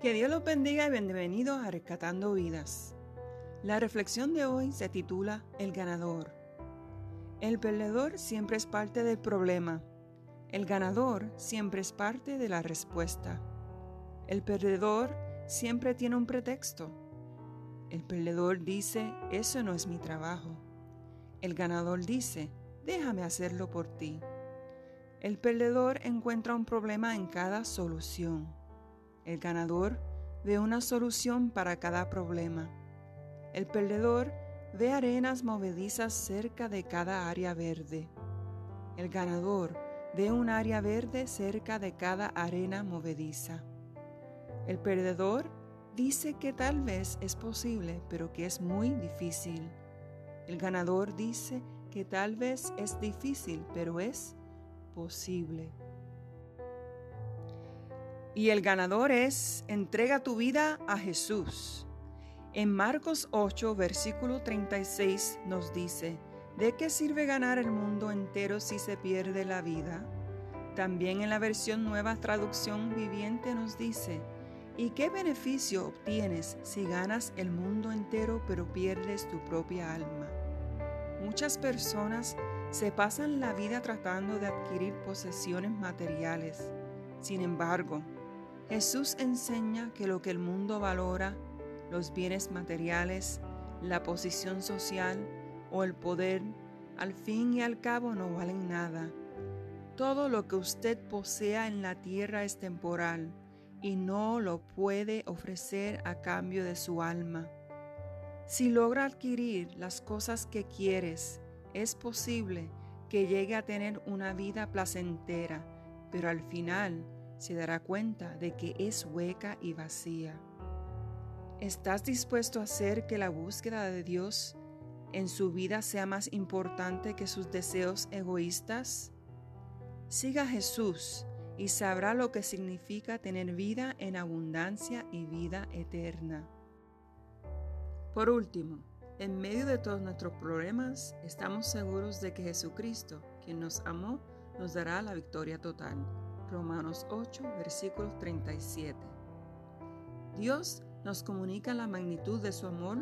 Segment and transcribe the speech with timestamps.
[0.00, 2.96] Que Dios los bendiga y bienvenidos a Rescatando Vidas.
[3.62, 6.34] La reflexión de hoy se titula El ganador.
[7.42, 9.82] El perdedor siempre es parte del problema.
[10.48, 13.42] El ganador siempre es parte de la respuesta.
[14.26, 15.14] El perdedor
[15.46, 16.90] siempre tiene un pretexto.
[17.90, 20.56] El perdedor dice, eso no es mi trabajo.
[21.42, 22.50] El ganador dice,
[22.86, 24.18] déjame hacerlo por ti.
[25.20, 28.59] El perdedor encuentra un problema en cada solución.
[29.30, 29.96] El ganador
[30.42, 32.68] ve una solución para cada problema.
[33.52, 34.32] El perdedor
[34.76, 38.08] ve arenas movedizas cerca de cada área verde.
[38.96, 39.78] El ganador
[40.16, 43.62] ve un área verde cerca de cada arena movediza.
[44.66, 45.48] El perdedor
[45.94, 49.70] dice que tal vez es posible, pero que es muy difícil.
[50.48, 54.34] El ganador dice que tal vez es difícil, pero es
[54.92, 55.70] posible.
[58.34, 61.86] Y el ganador es, entrega tu vida a Jesús.
[62.52, 66.16] En Marcos 8, versículo 36 nos dice,
[66.56, 70.04] ¿de qué sirve ganar el mundo entero si se pierde la vida?
[70.76, 74.20] También en la versión nueva traducción viviente nos dice,
[74.76, 80.28] ¿y qué beneficio obtienes si ganas el mundo entero pero pierdes tu propia alma?
[81.24, 82.36] Muchas personas
[82.70, 86.64] se pasan la vida tratando de adquirir posesiones materiales.
[87.20, 88.00] Sin embargo,
[88.70, 91.34] Jesús enseña que lo que el mundo valora,
[91.90, 93.40] los bienes materiales,
[93.82, 95.18] la posición social
[95.72, 96.40] o el poder,
[96.96, 99.10] al fin y al cabo no valen nada.
[99.96, 103.32] Todo lo que usted posea en la tierra es temporal
[103.82, 107.48] y no lo puede ofrecer a cambio de su alma.
[108.46, 111.40] Si logra adquirir las cosas que quieres,
[111.74, 112.70] es posible
[113.08, 115.64] que llegue a tener una vida placentera,
[116.12, 117.04] pero al final
[117.40, 120.38] se dará cuenta de que es hueca y vacía.
[121.58, 124.56] ¿Estás dispuesto a hacer que la búsqueda de Dios
[125.14, 129.12] en su vida sea más importante que sus deseos egoístas?
[130.08, 131.24] Siga a Jesús
[131.56, 136.46] y sabrá lo que significa tener vida en abundancia y vida eterna.
[138.12, 138.84] Por último,
[139.18, 144.20] en medio de todos nuestros problemas, estamos seguros de que Jesucristo, quien nos amó,
[144.58, 145.96] nos dará la victoria total.
[146.50, 148.98] Romanos 8, versículos 37.
[150.38, 152.98] Dios nos comunica la magnitud de su amor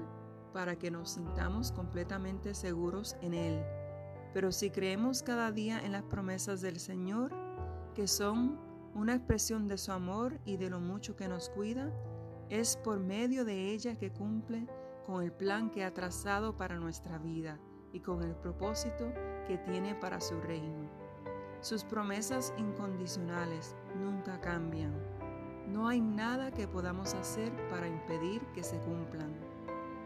[0.53, 3.62] para que nos sintamos completamente seguros en Él.
[4.34, 7.32] Pero si creemos cada día en las promesas del Señor,
[7.94, 8.59] que son
[8.94, 11.92] una expresión de su amor y de lo mucho que nos cuida,
[12.50, 14.66] es por medio de ella que cumple
[15.06, 17.59] con el plan que ha trazado para nuestra vida
[17.92, 19.12] y con el propósito
[19.47, 21.07] que tiene para su reino.
[21.60, 24.92] Sus promesas incondicionales nunca cambian.
[25.66, 29.34] No hay nada que podamos hacer para impedir que se cumplan.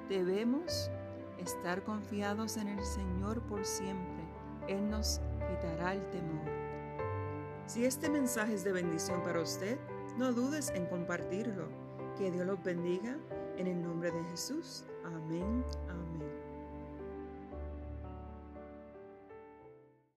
[0.08, 0.90] Debemos
[1.38, 4.24] estar confiados en el Señor por siempre.
[4.66, 6.48] Él nos quitará el temor.
[7.66, 9.78] Si este mensaje es de bendición para usted,
[10.16, 11.68] no dudes en compartirlo.
[12.16, 13.16] Que Dios los bendiga
[13.56, 14.84] en el nombre de Jesús.
[15.04, 15.64] Amén.
[15.88, 16.41] Amén.